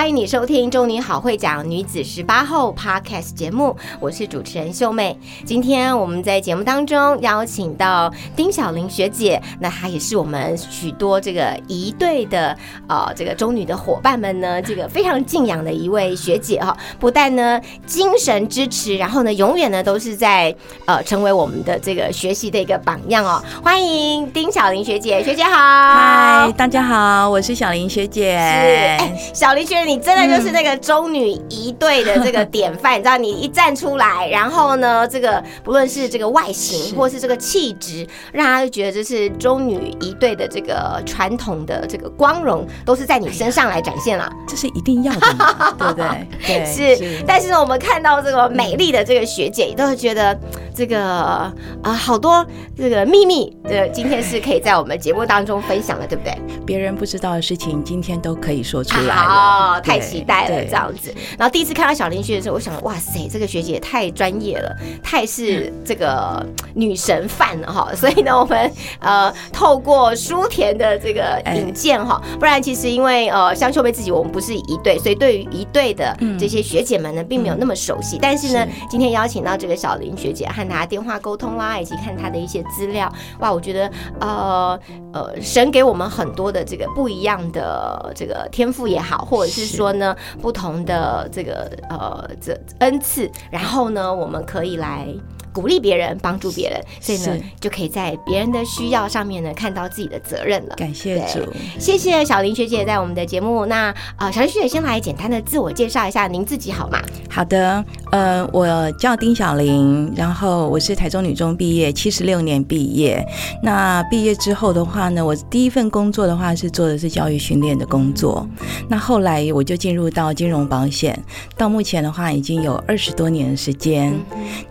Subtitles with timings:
[0.00, 5.14] 欢迎你收听《中女好会讲女子十八后》Podcast 节目，我是主持人秀妹。
[5.44, 12.56] 今天我们在节目当中邀请到丁小玲学姐，那她也是我们许多这个一队的
[12.88, 16.74] 呃这个中女的伙伴们呢，这个非常敬仰的一位学姐哈。
[16.98, 20.56] 不但呢精神支持，然后呢永远呢都是在
[20.86, 23.44] 呃成为我们的这个学习的一个榜样哦。
[23.62, 25.50] 欢迎丁小玲学姐，学姐好。
[25.50, 28.34] 嗨，大家好，我是小玲学姐。
[28.34, 44.32] 哎，小玲学姐，你真的就是那个中女一队的这个典范，你知道，你一站出来，然后呢，这个不论是这个外形或是这个气质，让他就觉得这是中女一队的这个传统的这个光荣，都是在你身上来展现了。
[44.46, 46.28] 这是一定要的嘛， 对不对？
[46.46, 46.64] 对，
[46.96, 47.24] 是。
[47.26, 50.38] 但是呢，我们看到这个美丽的这个学姐，都会觉得
[50.72, 51.52] 这个
[51.82, 52.46] 啊，好多
[52.76, 56.32] 这个秘密，这今天是可以在我们节目当中分享的，对不对？
[56.64, 59.84] 别人不知道的事情，今天都可以说出来好，了。
[59.84, 61.14] 太期待了，这样子。
[61.38, 66.44] 然后第一次看到小林学的时候，我想，哇塞，这个学姐太专业了，太是这个
[66.74, 67.92] 女神范了哈。
[67.96, 68.70] 所以呢，我们
[69.00, 78.18] 呃透过书田的这个引荐哈，不然其实因为呃香秀妹自己，我们不是一对，所以对于一对的这些学姐们呢，并没有那么熟悉。
[78.20, 83.90] 但是呢，今天邀请到这个小林学姐，和她电话沟通啦，以及看她的一些资料，哇，我觉得
[84.20, 84.78] 呃
[85.12, 95.06] 呃，神给我们很多的这个不一样的这个天赋也好，或者是说呢不同的这个呃这恩赐，然后呢，我们可以来。
[95.52, 100.74] 鼓励别人，帮助别人，所以呢，就可以在别人的需要上面呢，看到自己的责任了。
[100.76, 101.40] 感谢主，
[101.78, 103.66] 谢谢小林学姐在我们的节目。
[103.66, 107.00] 那呃，小林学姐先来简单的自我介绍一下您自己好吗？
[107.28, 113.24] 好的，呃，我叫丁小林，然后我是台中女中毕业，七十六年毕业。
[113.62, 118.46] 那毕业之后的话呢，我第一份工作的话是做的是教育训练的工作。
[118.88, 121.18] 那后来我就进入到金融保险，
[121.56, 124.12] 到目前的话已经有二十多年的时间。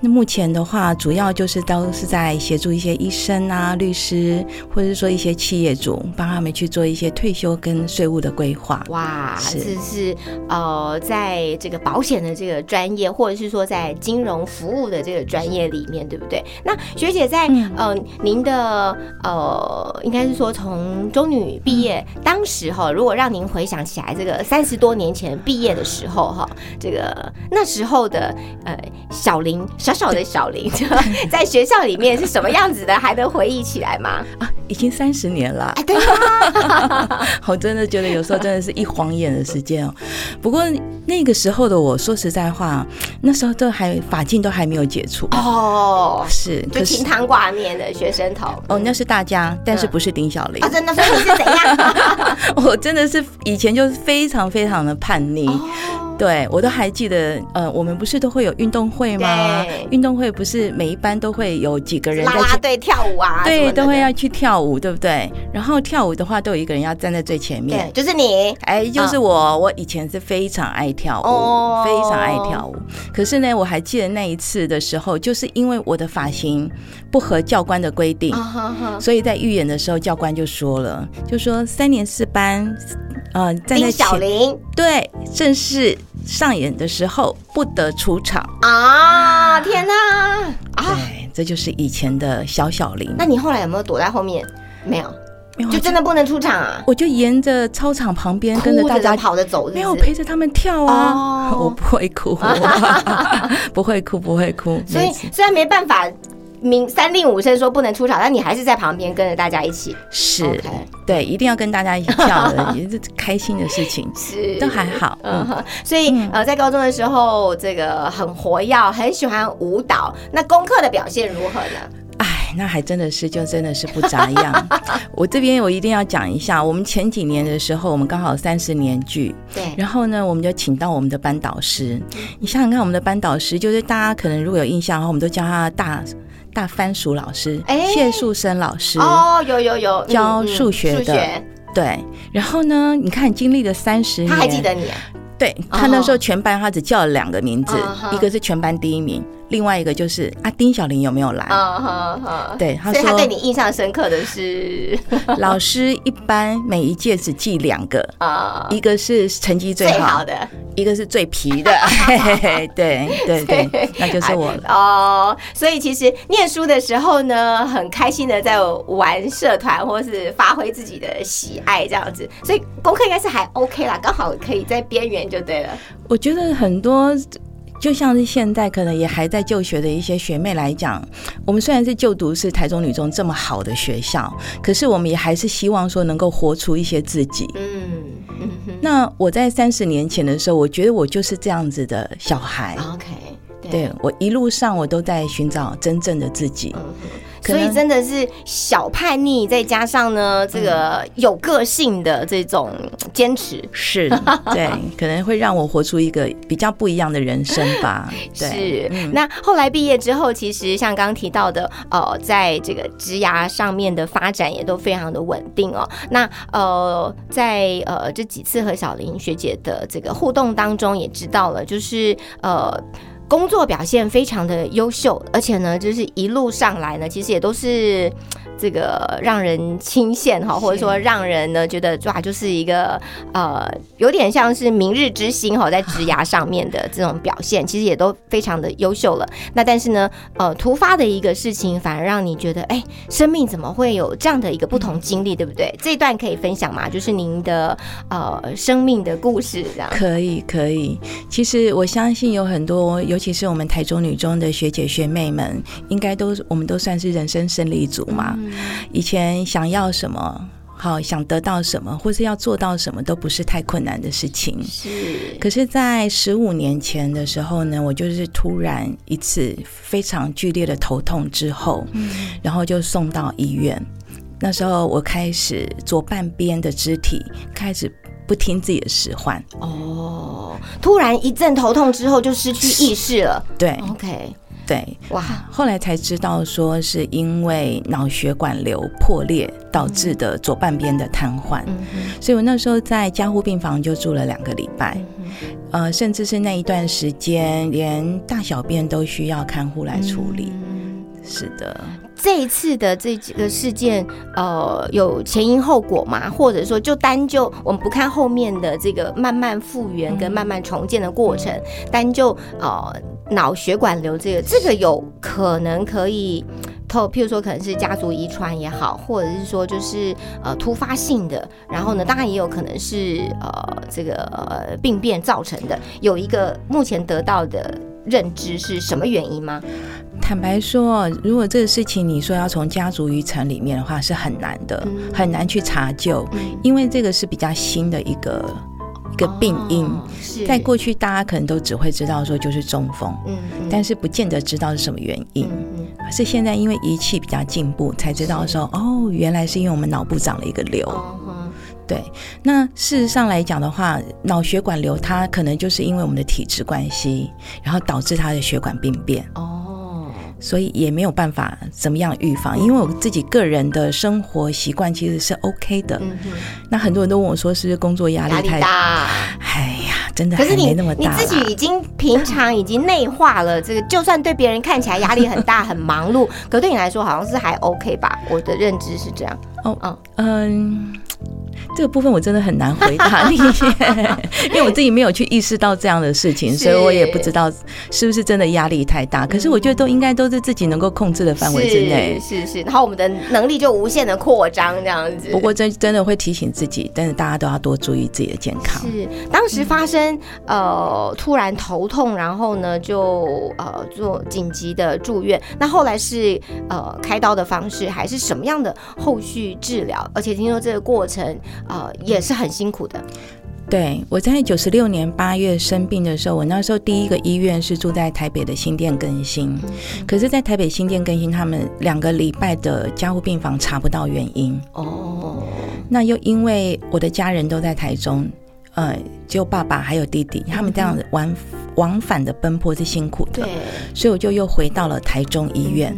[0.01, 0.69] 那目前的话，
[1.00, 8.84] 主要就是都是在协助一些医生啊、律师，或者是说一些企业主，帮他们去做一些退休跟税务的规划。
[8.90, 10.16] 哇，这是
[10.47, 16.44] 呃，在这个保险的这个专业，或者是说在金融服务的这个专业里面，对不对？
[16.63, 26.47] 那学姐在呃，您的呃，应该是说从中女毕业，当时哈，如果让您回想起来，这个三十多年前毕业的时候哈，
[26.79, 28.35] 这个那时候的
[28.66, 28.78] 呃
[29.09, 30.59] 小林，小小的小林。
[31.30, 32.94] 在学校里面是什么样子的？
[32.94, 34.25] 还能回忆起来吗？
[34.40, 35.74] 啊，已经三十年了。
[35.86, 39.94] 对啊， 我真的觉得有时候真的是一晃眼的时间哦。
[40.42, 40.64] 不过
[41.06, 42.86] 那个时候的我说实在话，
[43.22, 46.25] 那时候都还法禁都还没有解除哦。
[46.28, 48.47] 是，就清汤挂面的学生头。
[48.68, 50.70] 哦，那是大家，但是不是丁小玲啊？
[50.70, 52.38] 真的，所以你是怎样？
[52.58, 55.47] 我真的是以前就是非常非常的叛逆。
[56.19, 59.66] 对，我都还记得，呃，我们不是都会有运动会吗？
[59.90, 63.41] 运动会不是每一班都会有几个人拉拉队跳舞啊？
[63.46, 65.31] 对，都会要去跳舞，对不对？
[65.53, 69.58] 然后跳舞的话，都有一个人要站在最前面，就是你，哎，就是我。
[69.58, 72.75] 我以前是非常爱跳舞，非常爱跳舞。
[73.13, 76.69] 可是呢，我还记得那一次的时候，就是因为我的发型
[77.09, 78.35] 不合教官的规定，
[79.00, 82.75] 所以在预演的时候，教官就说了，就说三年四班，
[83.34, 85.97] 呃，站在小林，对，正式。
[86.26, 89.59] 上演的时候不得出场啊！
[89.61, 89.94] 天哪！
[90.76, 90.97] 啊，
[91.34, 93.14] 这就是以前的小小林。
[93.17, 94.46] 那你后来有没有躲在后面？
[94.85, 95.14] 没有，
[95.70, 96.84] 就真的不能出场啊！
[96.88, 101.52] 我就沿着操场旁边跟着大家跑着走，没有陪着他们跳啊！
[101.58, 102.38] 我不会哭，
[103.73, 104.82] 不会哭，不会哭。
[104.88, 106.08] 所以虽然没办法。
[106.61, 109.96] 明三令五申说不能出场，但你还是在旁边跟着大家一起。
[110.09, 110.61] 是，
[111.06, 114.09] 对，一定要跟大家一起跳的，也是开心的事情。
[114.16, 115.17] 是，都还好。
[115.23, 115.46] 嗯，
[115.84, 120.14] 所以呃，在高中的时候，这个很活跃，很喜欢舞蹈。
[120.32, 121.79] 那功课的表现如何呢？
[122.17, 122.26] 哎。
[122.50, 124.67] 哎，那还真的是就真的是不咋样。
[125.14, 132.02] 我这边我一定要讲一下，我们前几年的时候，我们刚好三十年聚，对，然后呢，我们就请到我们的班导师。
[132.40, 136.03] 你想想看，我们的班导师就是大家可能如果有印象的话，我们都叫他大
[136.53, 137.85] 大番薯老师，哎。
[137.87, 138.99] 谢树生老师。
[138.99, 141.03] 哦，有有有，嗯教嗯数学。
[141.03, 141.43] 的
[141.73, 141.99] 对，
[142.31, 144.97] 然后呢，你看经历了三十年，他还记得你啊？
[145.37, 147.78] 对他那时候全班他只叫了两个名字，
[148.11, 151.46] 一个是全班第一名，另外一个就是啊丁小玲有没有来？
[151.49, 154.97] 嗯哼哼，对，他所以他说对你印象深刻的是
[155.40, 160.47] 老师一般每一届只记两个，啊，一个是成绩最好，的。
[160.75, 161.72] 一个是最皮的，
[162.73, 164.63] 对对对，那就是我了。
[164.69, 175.69] 哦，所以其实念书的时候呢，很开心的在玩社团，或是发挥自己的喜爱这样子，所以功课应该是还 OK 啦，刚好可以在边缘就对了。
[176.07, 177.13] 我觉得很多。
[177.79, 181.02] 就像是现在可能也还在就学的一些学妹来讲，
[181.46, 184.31] 我们虽然是就读是台中女中这么好的学校，
[184.61, 187.47] 可是我们也还是希望说能够活出一些自己。
[187.55, 188.49] 嗯
[188.81, 192.78] 那我在三十年前的时候，我觉得我就是这样子的小孩。
[192.93, 193.05] ，OK，
[193.61, 193.72] 对。
[193.72, 196.73] 对我一路上我都在寻找真正的自己。
[196.78, 196.93] 嗯
[197.44, 202.72] 所以真的是小叛逆，再加上呢这个有个性的这种
[203.14, 204.09] 坚持，是，
[204.53, 208.12] 对， 可能会让我活出一个比较不一样的人生吧。
[208.38, 215.88] 对，是，那后来毕业之后，其实像刚刚提到的，呃，在这个职涯上面的发展也都非常的稳定哦。
[216.12, 222.78] 那呃，在呃这几次和小林学姐的这个互动当中，也知道了，就是呃。
[223.29, 228.11] 工作表现非常的优秀，而且呢，就是一路上来呢，其实也都是
[228.59, 233.00] 这个让人倾羡哈，或者说让人呢觉得哇，就是一个
[233.34, 233.66] 呃，
[233.97, 239.28] 有点像是明日之星哈，在职涯 上面的这种表现，其实也都非常的优秀了。
[239.53, 245.73] 那但是呢，呃，突发的一个事情，反而让你觉得，哎，生命怎么会有这样的一个不同经历，对不对？
[245.82, 246.90] 这一段可以分享吗？
[246.90, 247.78] 就是您的
[248.09, 249.90] 呃生命的故事，这样。
[249.91, 251.00] 可以可以。
[251.29, 258.38] 其实我相信有很多，尤其是我们台中女中的学姐学妹们，应该都我们都算是人生胜利组嘛。
[258.91, 260.50] 以前想要什么。
[260.81, 264.63] 好，想得到什么，或是要做到什么，都不是太困难的事情。
[264.63, 271.86] 是，可是，在十五年前的时候呢，我就是突然一次非常剧烈的头痛之后，
[272.41, 273.77] 然后就送到医院。
[274.39, 277.22] 那时候我开始左半边的肢体
[277.53, 277.93] 开始
[278.25, 283.45] 不听自己的使唤，哦，突然一阵头痛之后就失去意识了。
[283.57, 284.34] 对 OK，
[284.69, 284.98] 对。
[285.10, 294.95] 哇，后来才知道说是因为脑血管瘤破裂导致的左半边的瘫痪，嗯，所以我那时候在加护病房就住了两个礼拜。
[295.17, 295.25] 嗯
[295.71, 300.51] 呃，甚至是那一段时间，连大小便都需要看护来处理。
[300.51, 301.79] 嗯是的，
[302.15, 304.03] 这一次的这几个事件，
[304.36, 306.27] 呃，有前因后果吗？
[306.27, 311.53] 或者说，就单就我们不看后面的这个慢慢复原跟慢慢重建的过程，
[311.91, 312.91] 单就呃
[313.29, 316.43] 脑血管瘤这个，这个有可能可以
[316.88, 325.77] 透，譬如说可能是家族遗传也好，或者是说就是呃突发性的，然后呢，当然也有可能是呃这个呃病变造成的。
[326.01, 329.62] 有一个目前得到的认知是什么原因吗？
[330.22, 338.78] 坦白说，如果这个事情你说要从家族遗传里面的话，是很难的，嗯很难去查究，嗯因为这个是比较新的一个一
[339.19, 339.89] 个病因。
[340.47, 343.67] 在过去，大家可能都只会知道说就是中风，嗯嗯。
[343.69, 345.45] 但是不见得知道是什么原因。
[345.45, 345.65] 嗯
[345.99, 346.11] 嗯。
[346.11, 350.88] 是现在因为仪器比较进步，才知道说哦，原来是因为我们脑部长了一个瘤。
[350.88, 351.15] 哦
[351.89, 352.03] 对，
[352.43, 357.31] 那事实上来讲的话，脑血管瘤它可能就是因为我们的体质关系，
[357.63, 359.78] 然后导致它的血管病变，哦，
[360.39, 362.58] 所以也没有办法怎么样预防。
[362.60, 366.01] 因为我自己个人的生活习惯其实是 OK 的。
[366.69, 368.60] 那很多人都问我说，是不是工作压压力力太？
[368.60, 369.08] 大。
[369.39, 378.19] 哎呀，真的还可是你没那么大你自己已经平常已经内化了这个，就算对别人看起来压力很大、很忙碌，可对你来说好像是还 OK 吧？
[378.29, 379.39] 我的认知是这样。
[379.63, 380.93] 哦嗯嗯，
[381.75, 383.38] 这个部分我真的很难回答你，
[384.49, 387.51] 因为我自己没有去意识到这样的事情，所以我也不知道
[387.91, 389.25] 是不是真的压力太大。
[389.27, 392.19] 可是我觉得都应该都是自己能够控制的范围之内。
[392.19, 395.29] 是是是，然后我们的能力就无限的扩张这样子。
[395.31, 398.81] 不过真真的会提醒自己，但是大家都要多注意自己的健康。
[398.81, 405.39] 是当时发生呃突然头痛，然后呢就呃做紧急的住院。
[405.59, 410.09] 那后来是呃开刀的方式，还是什么样的后续治疗？
[410.13, 411.35] 而且听说这个过程
[411.67, 413.03] 呃也是很辛苦的。
[413.69, 419.55] 对，我在九十六年八月生病的时候，我那时候第一个医院是住在台北的新店更新，
[420.07, 424.59] 可是，在台北新店更新，他们两个礼拜的加护病房查不到原因。
[424.73, 425.43] 哦，
[425.87, 428.27] 那又因为我的家人都在台中，
[428.73, 428.97] 呃，
[429.27, 431.05] 只有爸爸还有弟弟，他们这样子
[431.79, 433.50] 往往返的奔波是辛苦的，对，
[433.95, 435.98] 所以我就又回到了台中医院。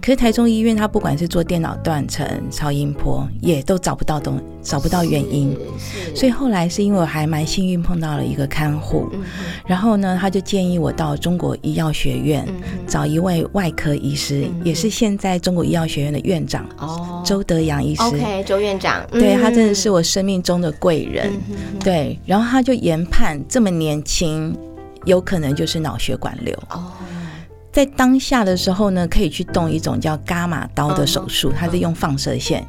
[0.00, 5.56] 可是台中医院，它不管是做电脑断层、超音波，也都找不到东，找不到原因。
[5.78, 9.20] 是，所以后来是因为我还蛮幸运碰到了一个看护，嗯。
[9.66, 12.54] 然后呢，他就建议我到中国医药学院嗯
[12.86, 17.22] 找一位外科医师，嗯也是现在中国医药学院的院长哦。
[17.24, 18.02] 周德阳医师。
[18.02, 21.32] ，OK，周院长，对他真的嗯是我生命中的贵人。
[21.80, 24.56] 对，然后他就研判这么年轻，
[25.08, 26.54] 有可能就是脑血管瘤。
[26.70, 26.92] 哦，
[27.72, 32.64] 在当下的时候呢，可以去动一种叫伽马刀的手术，它是用放射线。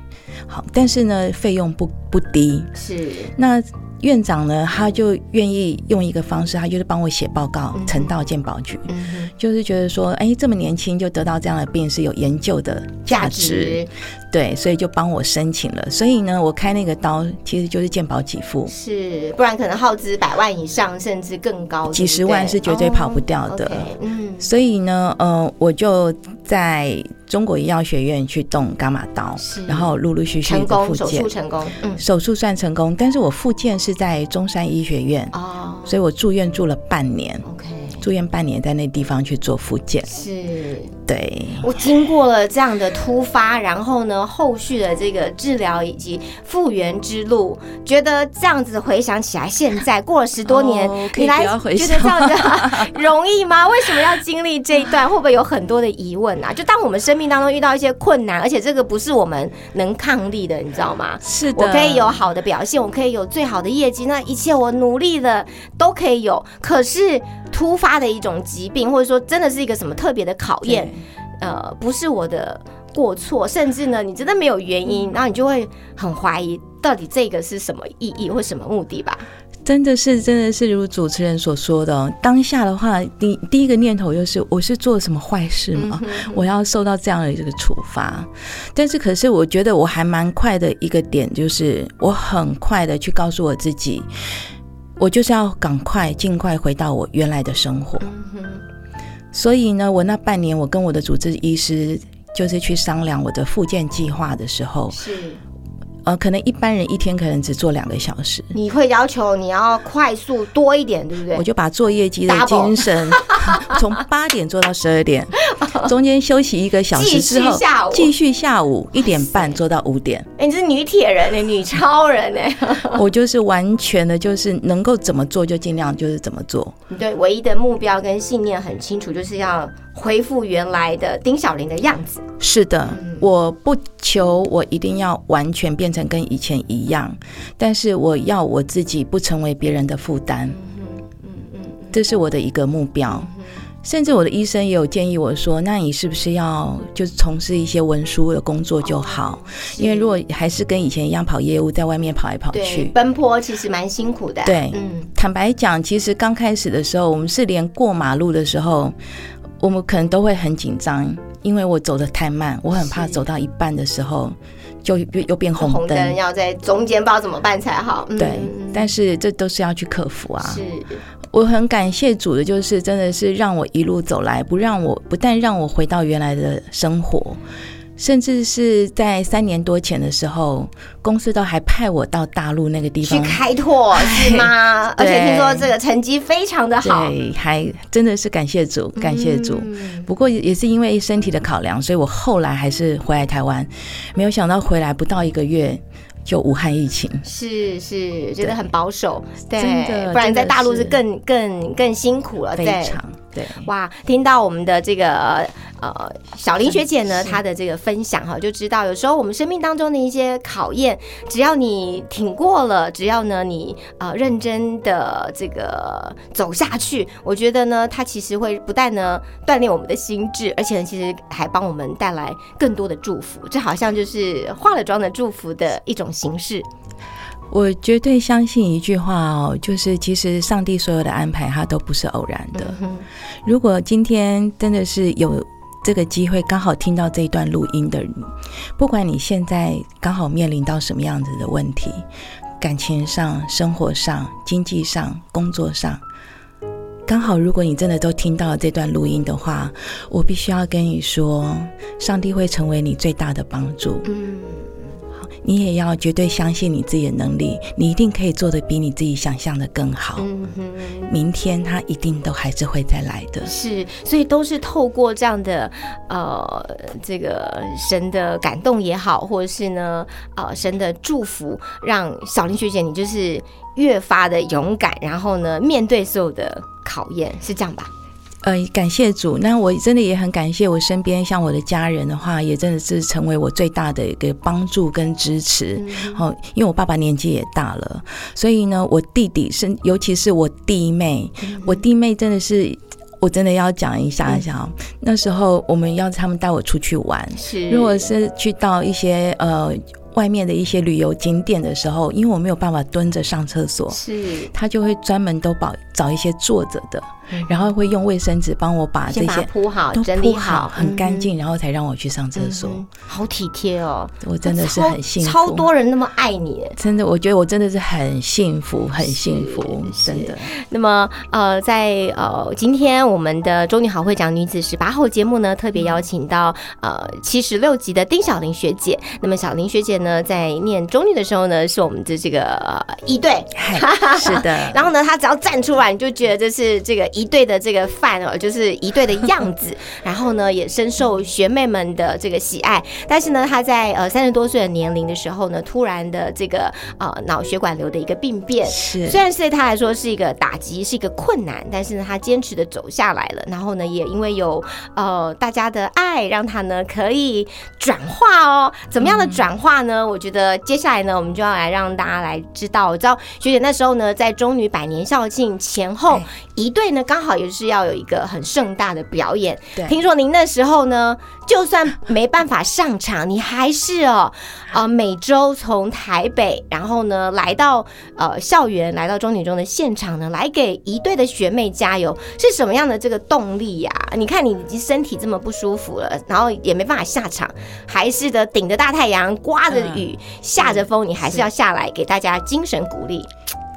[0.47, 2.63] 好，但是呢，费用不不低。
[2.73, 3.61] 是，那
[4.01, 13.85] 院长呢，他就愿意用一个方式，他就是帮我写报告嗯，呈到健保局，嗯，就是觉得说，哎，这么年轻就得到这样的病是有研究的价值
[14.31, 15.89] 对，所以就帮我申请了。
[15.89, 18.67] 所以呢，我开那个刀其实就是健保给付。
[18.67, 23.71] 是，不然可能耗资百万以上，甚至更高，几十万是绝对跑不掉的。
[24.01, 29.35] 嗯，所以呢，呃，我就在中国医药学院去动伽马刀，
[29.67, 31.21] 然后陆陆续续的成功，手复健。
[31.21, 35.75] 术，成功，嗯，手术算成功，但是我复健是在中山医学院，哦。
[35.85, 37.65] 所以我住院住了半年，，OK，
[37.99, 40.03] 住院半年在那地方去做复健。
[40.05, 40.43] 是。
[41.05, 53.67] 对，我经过了这样的突发，然后呢，后续的这个治疗以及复原之路，觉得这样子回想起来，现在过了十多年，哦可以你来不要回觉得这样子 容易吗？
[53.67, 55.09] 为什么要经历这一段？
[55.09, 56.53] 会不会有很多的疑问啊？
[56.53, 61.17] 就当我们生命当中遇到一些困难，而且这个不是我们能抗力的，你知道吗？
[61.19, 65.43] 是的，我可以有好的表现，我可以有最好的业绩，那一切我努力的
[65.75, 66.45] 都可以有。
[66.61, 67.19] 可是
[67.51, 70.93] 突发的一种疾病，或者说真的是一个什么特别的考验，
[71.39, 72.59] 呃，不是我的
[72.93, 75.65] 过错，甚至呢，你真的没有原因，然后你就会
[75.95, 79.17] 很怀疑，到底这个是什么意义或什么目的吧？
[79.65, 86.01] 真的是，真的是如主持人所说的哦，当下的话，第第一个念头就是我是做了什么坏事吗？
[86.33, 88.25] 我要受到这样的这个处罚。
[88.73, 94.01] 但是，可是我觉得我还蛮快的一个点，就是我很快的去告诉我自己，
[94.99, 97.97] 我就是要赶快尽快回到我原来的生活。
[99.31, 101.99] 所以呢，我那半年，我跟我的主治医师
[102.35, 105.11] 就是去商量我的复健计划的时候，是，
[106.03, 111.37] 呃，可能一般人一天可能只做两个小时，你会要求你要快速多一点，对不对？
[111.37, 113.09] 我就把做业绩的精神
[113.79, 115.25] 从八点做到十二点，
[115.87, 117.57] 中间休息一个小时之后
[117.93, 120.25] 继续下午，一点半做到五点。
[120.37, 122.39] 哎、你是女铁人呢、女超人呢、
[122.99, 126.73] 我就是完全的，就是能够怎么做就尽量就是怎么做。
[126.87, 132.19] 你对唯一的目标跟信念很清楚，就是要恢复原来的丁小玲的样子。
[132.39, 137.13] 是的，嗯我不求我一定要完全变成跟以前一样，
[137.57, 140.49] 但是我要我自己不成为别人的负担，
[141.53, 141.59] 嗯
[141.91, 143.21] 这是我的一个目标。
[143.81, 149.39] 甚至我的医生也有建议我说：“那你是不是要就是从事一些文书的工作就好？
[149.77, 154.43] 因为如果还是跟以前一样跑业务，在外面跑来跑去，奔波其实蛮辛苦的。
[154.45, 158.91] 对嗯，坦白讲，其实刚开始的时候，我们是连过马路的时候，
[159.61, 164.29] 我们可能都会很紧张，因为我走的太慢，我很怕走到一半的时候
[164.83, 166.15] 就又又变红红灯。
[166.15, 168.05] 要在中间，不知道怎么办才好。
[168.09, 170.43] 嗯对，嗯但是这都是要去克服啊。
[170.53, 170.61] 是
[171.31, 177.35] 我很感谢主的，就是真的是让我一路走来，不让我不但让我回到原来的生活，
[177.95, 180.67] 甚至是在三年多前的时候，
[181.01, 183.37] 公司都还派我到大陆那个地方去方。
[183.37, 184.87] 开拓 是吗？
[184.97, 187.07] 而且对听说这个成绩非常的好。
[187.09, 189.59] 对，还真的是感谢主，感谢主。
[189.63, 193.63] 嗯不过也是因为身体的考量，所以我后来还是回来台湾。
[194.15, 195.79] 没有想到回来不到一个月，
[196.29, 197.09] 就武汉疫情。
[197.23, 202.83] 是是，觉得很保守，对，真的不然在大陆是更更更辛苦了，非对。
[202.83, 205.47] 常对，哇，听到我们的这个
[205.79, 210.97] 呃小林学姐呢，她的这个分享哈，就知道有时候我们生命当中的一些考验，
[211.29, 223.47] 只要你挺过了，只要呢你呃认真的这个走下去，我觉得呢，它其实会不但呢锻炼我们的心智，而且呢，其实还帮我们带来更多的祝福。
[223.47, 226.61] 这好像就是化了妆的祝福的一种形式。
[227.51, 232.73] 我绝对相信一句话哦，就是其实上帝所有的安排，它都不是偶然的。
[232.81, 232.97] 嗯
[233.45, 235.43] 如果今天真的是有
[235.83, 238.13] 这个机会，刚好听到这一段录音的你，
[238.77, 241.89] 不管你现在刚好面临到什么样子的问题，
[242.59, 245.97] 感情上、生活上、经济上、工作上。
[247.07, 249.71] 刚好，如果你真的都听到了这段录音的话，
[250.11, 251.55] 我必须要跟你说，
[251.97, 253.99] 上帝会成为你最大的帮助。
[254.05, 254.37] 嗯，
[255.49, 260.17] 你也要绝对相信你自己的能力，你一定可以做的比你自己想象的更好。
[260.19, 260.71] 嗯哼。
[261.11, 263.43] 明天他一定都还是会再来的。
[263.47, 265.71] 是，所以都是透过这样的
[266.07, 273.41] 呃，这个神的感动也好，或者是呢呃神的祝福，让小林学姐你就是
[273.75, 277.89] 越发的勇敢，然后呢面对所有的考验，是这样吧？
[278.41, 279.37] 呃，感谢主。
[279.37, 285.83] 那我真的也很感谢我身边像我的家人的话，也真的是成为我最大的一个帮助跟支持。
[286.15, 288.03] 好、因为我爸爸年纪也大了，
[288.33, 291.29] 所以呢，我弟弟是，尤其是我弟妹，
[291.65, 292.77] 我弟妹真的是。
[293.21, 294.69] 我真的要讲一下一下哦，
[295.01, 299.73] 那时候我们要他们带我出去玩，是，如果是去到一些呃
[300.13, 307.03] 外面的一些旅游景点的时候，因为我没有办法蹲着上厕所，是他就会专门都保找一些坐着的，
[307.47, 312.69] 然后会用卫生纸帮我把这些铺好，都整理铺好，很干嗯净，然后才让我去上厕所。
[312.73, 316.63] 嗯好体贴哦，我真的是很幸福，超多人那么爱你。
[316.75, 320.37] 真的，我觉得我真的是很幸福，很幸福，真的。
[320.69, 328.97] 那么，呃，在呃今天我们的中女好会讲女子十八号节目呢，特别邀请到呃七十六集的丁小玲学姐。
[329.21, 333.43] 那么小玲学姐呢，在念中女的时候呢，是我们的这个呃一队。
[333.55, 339.75] 嗨是的， 然后呢，她只要站出来，你就觉得这是这个一队的这个范哦，就是一队的样子。
[340.03, 342.81] 然后呢，也深受学妹们的这个喜爱。
[343.07, 353.43] 但是呢，她在呃三十多岁的年龄的时候呢，突然的这个呃脑血管瘤的一个病变，是虽然是对他来说是一个打击，是一个困难，但是呢，他坚持的走下来了。
[353.47, 354.63] 然后呢，也因为有
[354.95, 357.47] 呃大家的爱，让他呢可以
[357.77, 358.71] 转化哦。
[358.89, 360.07] 怎么样的转化呢？
[360.07, 362.89] 我觉得接下来呢，我们就要来让大家来知道。
[362.89, 366.23] 我知道学姐那时候呢，在中女百年校庆前后哎，
[366.55, 369.57] 一队呢刚好也是要有一个很盛大的表演。
[369.75, 369.83] 对。
[369.87, 374.31] 听说您那时候呢，就算没办法上场，你还是哦，
[374.71, 377.83] 呃，每周从台北，然后呢来到
[378.15, 387.49] 呃校园，来到中女中的现场呢，来给一队的学妹加油，是什么样的这个动力呀、你看你已经身体这么不舒服了，然后也没办法下场，
[387.87, 391.39] 还是的顶着大太阳，刮着雨，下着风，你还是。
[391.39, 393.25] 要下来给大家精神鼓励。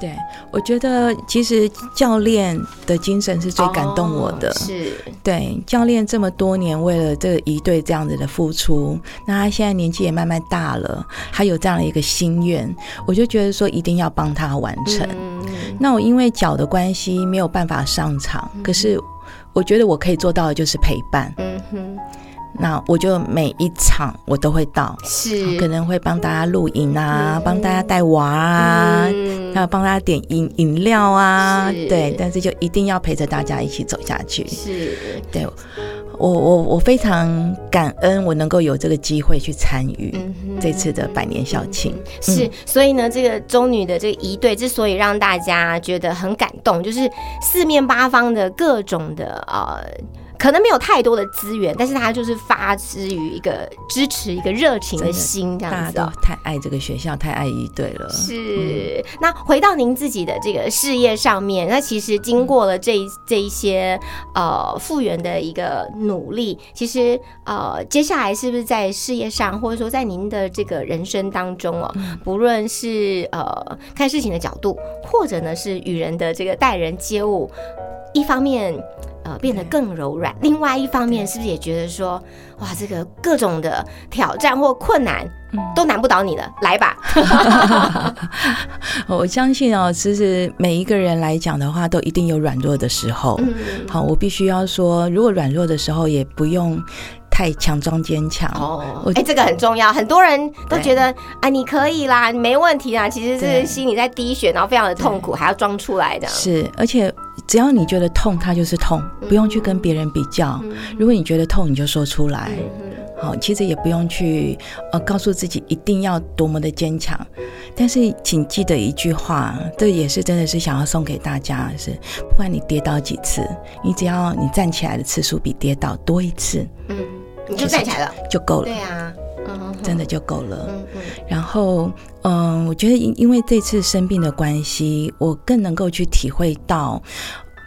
[0.03, 0.13] 对，
[0.51, 4.49] 我觉得其实教练的精神是最感动我的。
[4.49, 4.91] 哦是
[5.23, 12.69] 对，教练这么多年为了这一队这样子的付出，那他现在年纪也慢慢大了，他有这样的一个心愿，
[13.07, 15.07] 我就觉得说一定要帮他完成。
[15.09, 15.41] 嗯
[15.79, 18.99] 那我因为脚的关系没有办法上场，可是
[19.53, 21.33] 我觉得我可以做到的就是陪伴。
[21.37, 21.97] 嗯哼，
[22.59, 34.47] 那我就每一场我都会到，是可能会帮大家录影啊嗯，帮大家带娃啊，嗯还有帮大家点饮饮料啊，是对，但是就一定要陪着大家一起走下去。
[34.47, 34.95] 是
[35.31, 35.47] 对
[36.19, 40.13] 我，我我非常感恩我能够有这个机会去参与
[40.61, 41.95] 这次的百年校庆。
[42.21, 47.09] 是，所以呢，这个中女的这个一队之所以让大家觉得很感动，就是
[47.41, 49.83] 四面八方的各种的呃。
[50.37, 56.21] 可能没有太多的资源，但是他就是发之于一个支持、一个热情的心，这大家都样子哦。
[56.21, 58.09] 太爱这个学校，太爱一队了。
[58.09, 63.97] 是，那回到您自己的这个事业上面，那其实经过了这这一些
[64.35, 71.89] 呃复原的一个努力，其实呃接下来是不是在事业上，或者说在您的这个人生当中哦，
[72.23, 77.49] 不论是呃看事情的角度，或者呢是与人的这个待人接物，
[78.13, 78.73] 一方面。
[79.23, 80.33] 呃，变得更柔软。
[80.41, 82.21] 另外一方面，是不是也觉得说，
[82.59, 85.25] 哇，这个各种的挑战或困难
[85.75, 86.49] 都难不倒你了？
[86.61, 86.97] 来吧，
[89.07, 93.39] 我相信哦，其实每一个人来讲的话，都一定有软弱的时候。
[93.39, 93.53] 嗯，
[93.89, 96.81] 好，我必须要说，如果软弱的时候，也不用
[97.29, 98.49] 太强装坚强。
[98.59, 106.27] 哦我，哎、这个很重要，很多人都觉得啊，你可以啦，你没问题啦，其实是心里在滴血，然后非常的痛苦，还要装出来的。
[106.27, 107.13] 是，而且
[107.47, 110.61] 只要你觉得痛，它就是痛，不用去跟别人比较。
[110.97, 112.51] 如果你觉得痛，你就说出来。
[112.57, 112.91] 嗯
[113.21, 114.57] 好，其实也不用去
[114.91, 117.17] 呃告诉自己一定要多么的坚强，
[117.73, 121.91] 但是请记得一句话，这也是真的是想要送给大家的是，
[122.29, 123.47] 不管你跌倒几次，
[123.81, 126.97] 你只要你站起来的次数比跌倒多一次嗯，
[127.47, 128.13] 你就站起来了。
[128.29, 128.65] 就够了。
[128.65, 129.22] 对，啊，嗯，
[129.83, 130.67] 真的就够了。
[130.69, 131.91] 嗯嗯然后，
[132.23, 137.01] 嗯，我觉得因因为这次生病的关系，我更能够去体会到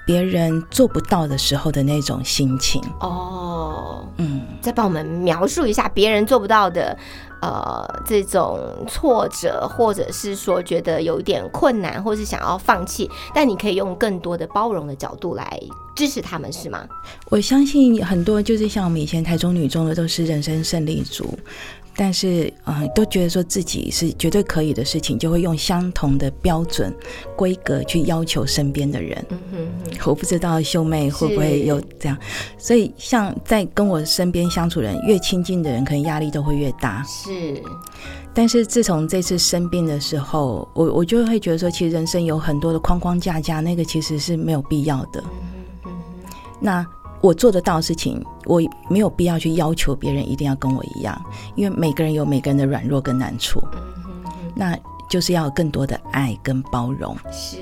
[0.06, 2.80] 别人做不到的时候的那种心情。
[3.00, 6.96] 哦，嗯，再帮我们描述一下别人做不到的，
[7.42, 15.60] 呃，这种挫折，或者是说觉得有一点困难，或是想要放弃，但你可以用更多的包容的角度来
[15.96, 16.86] 支持他们，是吗？
[17.28, 21.36] 我相信很多就是像我们以前台中女中的都是人生胜利组，
[21.96, 26.94] 但是嗯，都觉得说自己是绝对可以的事情，就会用相同的标准
[27.34, 29.24] 规格去要求身边的人。
[29.30, 32.18] 嗯哼哼，我不知道秀妹会不会有这样，
[32.58, 37.02] 所以像在跟我身边相处的人越亲近的人，可能压力都会越大。
[37.04, 37.62] 是，
[38.34, 45.24] 但是自从这次生病的时候，我我就会觉得说，其实人生有很多的框框架架，那个其实是没有必要的。
[46.60, 46.86] 那
[47.26, 51.20] 我做得到的事情，我没有必要去要求别人一定要跟我一样，
[51.56, 53.60] 因为每个人有每个人的软弱跟难处。
[54.54, 57.56] 那就是要有更多的爱跟包容，是，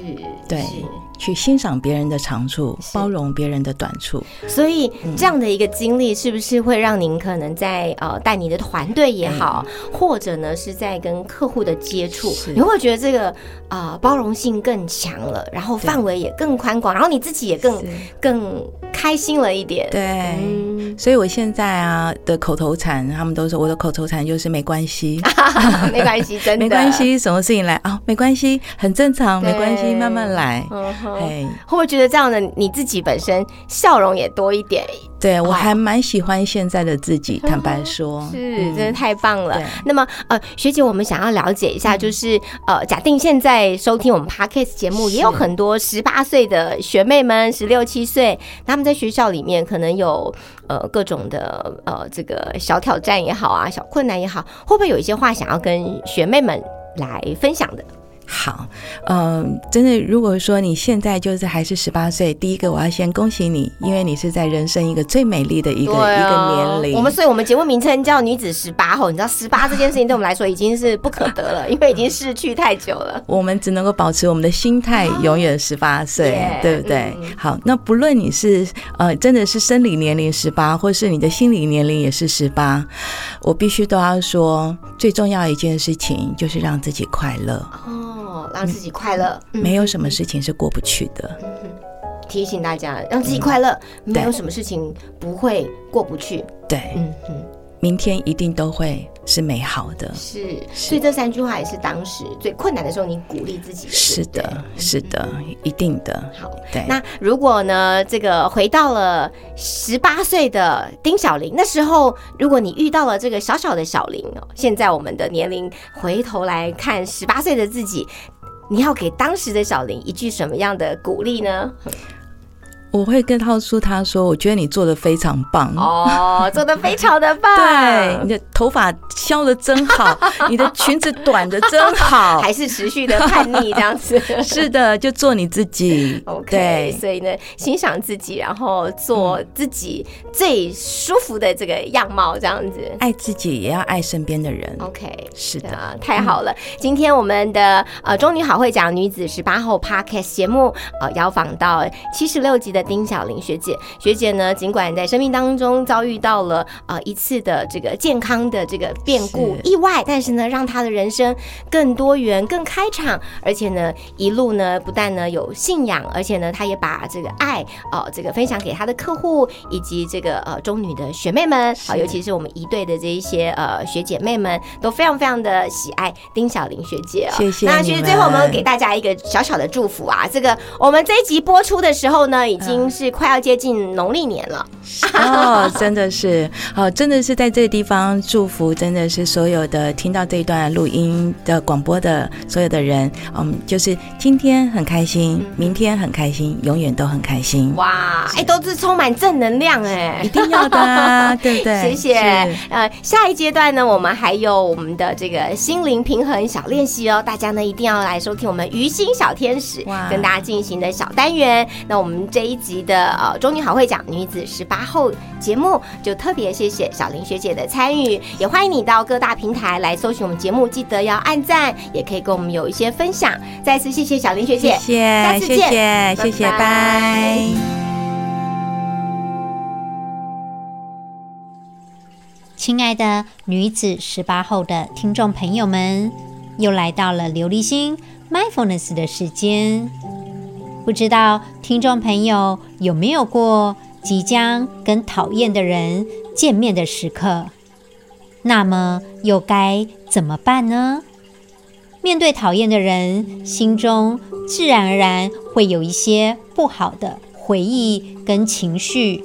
[0.47, 0.61] 对。
[0.61, 0.85] 是
[1.25, 4.23] 去欣赏别人的长处，包容别人的短处。
[4.47, 13.35] 所以这样的一个经历，是不是会让您可能在呃带你的团队也好，或者呢是在跟客户的接触，你会觉得这个
[13.69, 17.83] 呃包容性更强了，然后范围也更宽广，然后你自己也更
[18.21, 19.89] 更开心了一点。
[19.91, 20.03] 对。
[20.43, 25.23] 嗯，所以我现在啊的口头禅，他们都说我的口头禅就是没关系，
[25.91, 26.93] 没关系，真的 没关。
[26.93, 30.63] 系，什么事情来啊、没关系，很正常，没关系，慢慢来。
[30.71, 34.85] 嗯哼，哎，会不会觉得这样的你自己本身笑容也多一点？
[35.21, 39.59] 对我哦还蛮喜欢现在的自己， 坦白说，是，嗯真的太棒了。
[39.87, 50.33] 那么，呃，学姐，我们想要了解一下，就是呃，假定现在收听我们 podcast 节目，也有很多十八岁的学妹们，十六七岁，他们在学校里面可能有
[50.67, 56.63] 呃各种的呃这个小挑战也好啊，小困难也好，会不会有一些话想要跟学妹们
[56.97, 57.85] 来分享的？
[58.27, 58.67] 好，
[59.07, 66.97] 嗯、真的，如果说你现在就是还是十八岁，第一个我要先恭喜你，因为你是在人生一个最美丽的一个、啊一个年龄。
[66.97, 73.23] 我们所以我们节目名称叫女子十八后，你知道十八这件事情对我们来说已经是不可得了，因为已经逝去太久了。
[73.27, 77.15] 我们只能够保持我们的心态永远十八岁对不对？
[77.21, 78.67] 嗯好，那不论你是
[78.99, 82.85] 呃真的是生理年龄十八，或是你的心理年龄也是十八，
[83.43, 87.55] 我必须都要说，最重要一件事情就是让自己快乐，
[87.87, 88.24] 哦，
[88.55, 89.63] 让自己快乐，嗯。
[89.63, 91.39] 没有什么事情是过不去的。
[92.29, 93.69] 提醒大家，让自己快乐，
[94.07, 96.43] 嗯没有什么事情不会过不去。
[96.69, 97.45] 对，嗯嗯，
[97.85, 100.11] 明天一定都会是美好的。
[100.15, 103.93] 是，所以这三句话也是当时最困难的时候你鼓励自己的。
[103.93, 105.29] 是的，是的，
[105.63, 106.33] 一定的。
[106.41, 118.07] 好，对，那如果呢，这个回到了十八岁的丁小玲，那时候如果你遇到了这个小小的小玲哦，现在我们的年龄回头来看十八岁的自己，
[118.71, 121.71] 你要给当时的小玲一句什么样的鼓励呢？
[122.95, 125.75] 我会跟告诉他说，我觉得你做的非常棒。
[125.77, 130.17] 哦，做的非常的棒，对，你的头发削的真好，
[130.49, 132.41] 你的裙子短的真好。
[132.41, 134.17] 还是持续的叛逆这样子。
[134.45, 136.23] 是的，就做你自己。
[136.27, 142.79] OK，对，所以呢，欣赏自己，然后做自己最舒服的这个样貌，这样子。
[143.01, 144.73] 爱自己也要爱身边的人。
[144.79, 146.55] OK，是的，啊，太好了！
[146.79, 151.85] 今天我们的呃中女好会讲女子十八后 Podcast 节目，呃，邀访到
[152.17, 153.77] 七十六集的丁小玲学姐。
[153.99, 161.35] 学姐呢，尽管在生命当中遭遇到了呃一次的这个健康的这个变故意外，但是呢，让她的人生
[161.71, 177.35] 更多元、更开场，而且呢，一路呢不但呢有信仰，而且呢，她也把这个爱呃这个分享给她的客户以及这个呃中女的学妹们啊、尤其是我们一队的这一些呃学姐妹们，都非常非常的喜爱丁小玲学姐哦。
[177.37, 184.67] 谢谢那其实最后我们给大家一个小小的祝福啊，这个我们这一集播出的时候呢，已经是快要接近农历年了。
[185.15, 197.75] 哦，真的是，哦，真的是在这个地方祝福，真的是所有的听到这一段录音的广播的所有的人，嗯，就是今天很开心，明天很开心，永远都很开心。
[197.77, 200.29] 哇，哎，都是充满正能量哎一。
[200.29, 201.91] 定要的啊， 对不对？
[201.91, 202.15] 谢谢。
[202.69, 211.67] 呃，下一阶段呢，我们还有我们的这个心灵平衡小练习哦，大家呢一定要来收听我们鱼心小天使跟大家进行的小单元。
[211.87, 223.33] 那我们这一集的呃中女好会讲女子十八后节目，就特别谢谢小林学姐的参与，也欢迎你到各大平台来搜寻我们节目，记得要按赞，也可以跟我们有一些分享。
[223.63, 227.39] 再次谢谢小林学姐，谢谢，下次见谢谢，谢谢，拜拜拜。
[232.57, 236.11] 亲爱的女子十八后的听众朋友们，
[236.57, 237.99] 又来到了琉璃心
[238.31, 239.91] mindfulness 的时间。
[240.85, 247.47] 不知道听众朋友有没有过即将跟讨厌的人见面的时刻？
[248.43, 251.03] 那么又该怎么办呢？
[252.03, 259.25] 面对讨厌的人，心中自然而然会有一些不好的回忆跟情绪。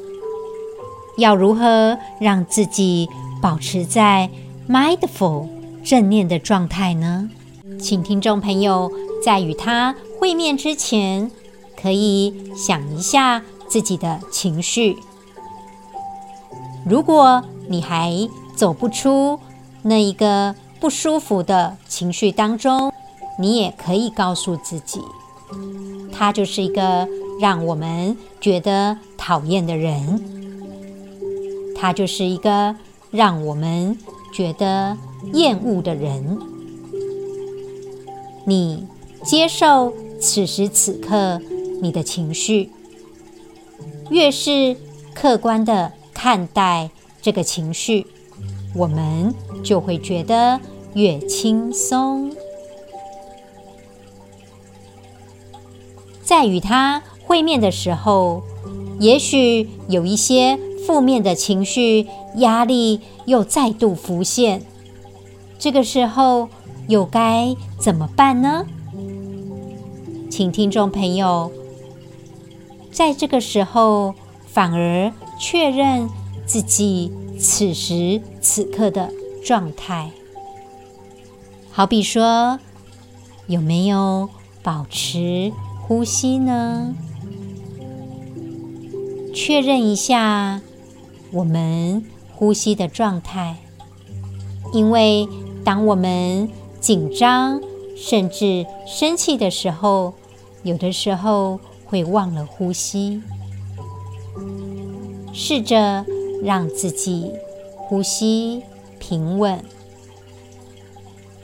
[1.17, 3.09] 要如何让自己
[3.41, 4.29] 保持在
[4.69, 5.49] mindful
[5.83, 7.29] 正念的状态呢？
[7.77, 8.89] 请听众朋友
[9.21, 11.29] 在与他会面之前，
[11.81, 14.97] 可以想一下自己的情绪。
[16.85, 19.39] 如果你还走不出
[19.83, 22.91] 那一个不舒服的情绪当中，
[23.37, 24.99] 你也可以告诉自己，
[26.11, 27.07] 他就是一个
[27.39, 30.21] 让我们觉得讨厌的人，
[31.75, 32.75] 他就是一个
[33.11, 33.97] 让我们
[34.33, 34.97] 觉得
[35.33, 36.37] 厌恶的人。
[38.45, 38.87] 你
[39.23, 41.39] 接受此时此刻
[41.81, 42.71] 你的情绪，
[44.09, 44.75] 越是
[45.13, 46.89] 客观的看待
[47.21, 48.05] 这个情绪，
[48.75, 50.59] 我们就会觉得
[50.93, 52.31] 越轻松。
[56.23, 58.43] 在与他会面的时候，
[58.99, 64.61] 也许有一些负面的情绪、压力又再度浮现，
[65.57, 66.49] 这个时候。
[66.87, 68.65] 又该怎么办呢？
[70.27, 71.51] 请听众朋友
[72.91, 74.13] 在这个时候
[74.47, 76.09] 反而确认
[76.45, 79.09] 自己此时此刻的
[79.45, 80.11] 状态，
[81.71, 82.59] 好比说
[83.47, 84.29] 有没有
[84.61, 85.51] 保持
[85.87, 86.93] 呼吸呢？
[89.33, 90.61] 确认一下
[91.31, 92.03] 我们
[92.35, 93.55] 呼吸的状态，
[94.73, 95.27] 因为
[95.63, 96.49] 当我们
[96.81, 97.61] 紧张
[97.95, 100.13] 甚至生气的时候，
[100.63, 103.21] 有的时候会忘了呼吸。
[105.33, 106.05] 试着
[106.43, 107.31] 让自己
[107.75, 108.63] 呼吸
[108.99, 109.63] 平稳，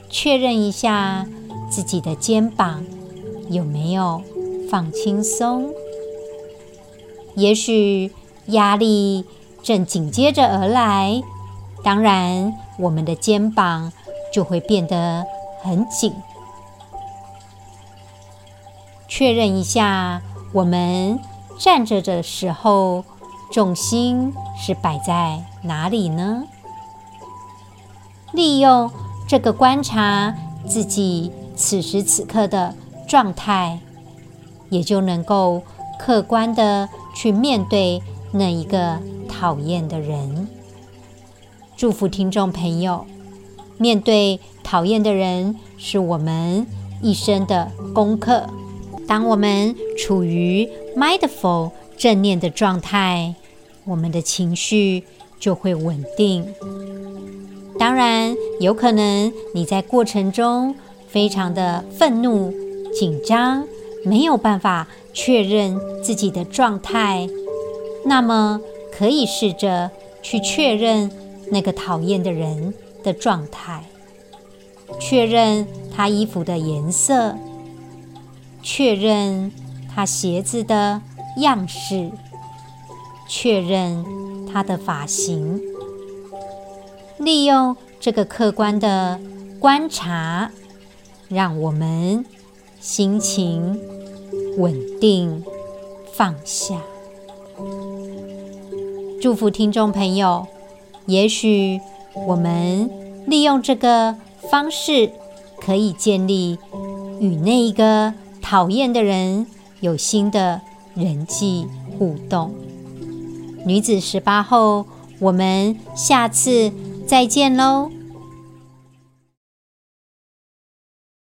[0.08, 1.26] 确认一下
[1.70, 2.84] 自己的肩膀
[3.50, 4.22] 有没有
[4.70, 5.70] 放轻松。
[7.34, 8.12] 也许
[8.46, 9.24] 压力
[9.62, 11.22] 正紧接着而来，
[11.82, 13.92] 当然我们的肩膀。
[14.32, 15.24] 就会变得
[15.62, 16.12] 很紧。
[19.08, 20.20] 确认一下，
[20.56, 21.20] 我们
[21.58, 23.04] 站着的时候，
[23.52, 26.44] 重心是摆在哪里呢？
[28.32, 28.90] 利用
[29.28, 30.34] 这个观察
[30.66, 32.74] 自己此时此刻的
[33.06, 33.80] 状态，
[34.70, 35.60] 也就能够
[35.98, 40.48] 客观的去面对那一个讨厌的人。
[41.76, 43.04] 祝福听众朋友。
[43.76, 46.66] 面对讨厌的人，是我们
[47.02, 48.48] 一生的功课。
[49.06, 53.34] 当我们处于 mindful 正念的状态，
[53.84, 55.04] 我们的情绪
[55.38, 56.46] 就会稳定。
[57.78, 60.74] 当然，有可能你在过程中
[61.08, 62.52] 非常的愤怒、
[62.92, 63.66] 紧张，
[64.04, 67.28] 没有办法确认自己的状态，
[68.04, 69.90] 那么可以试着
[70.22, 71.10] 去确认
[71.50, 72.74] 那个讨厌的人。
[73.04, 73.84] 的状态，
[74.98, 75.64] 确认
[75.94, 77.36] 他衣服的颜色，
[78.68, 79.52] 确认
[79.94, 81.00] 他鞋子的
[81.36, 82.10] 样式，
[83.28, 84.04] 确认
[84.52, 85.60] 他的发型。
[87.16, 89.20] 利用这个客观的
[89.60, 90.50] 观察，
[91.28, 92.26] 让我们
[92.80, 93.80] 心情
[94.58, 95.44] 稳定
[96.12, 96.82] 放下。
[99.22, 100.48] 祝福听众朋友，
[101.06, 101.80] 也许。
[102.26, 102.88] 我们
[103.26, 104.16] 利用这个
[104.50, 105.10] 方式，
[105.60, 106.58] 可以建立
[107.20, 108.14] 与那一个
[108.48, 109.44] 讨厌的人
[109.80, 110.60] 有新的
[110.94, 111.66] 人际
[111.98, 112.54] 互动。
[113.66, 114.86] 女子十八后，
[115.18, 116.70] 我们下次
[117.08, 117.90] 再见喽。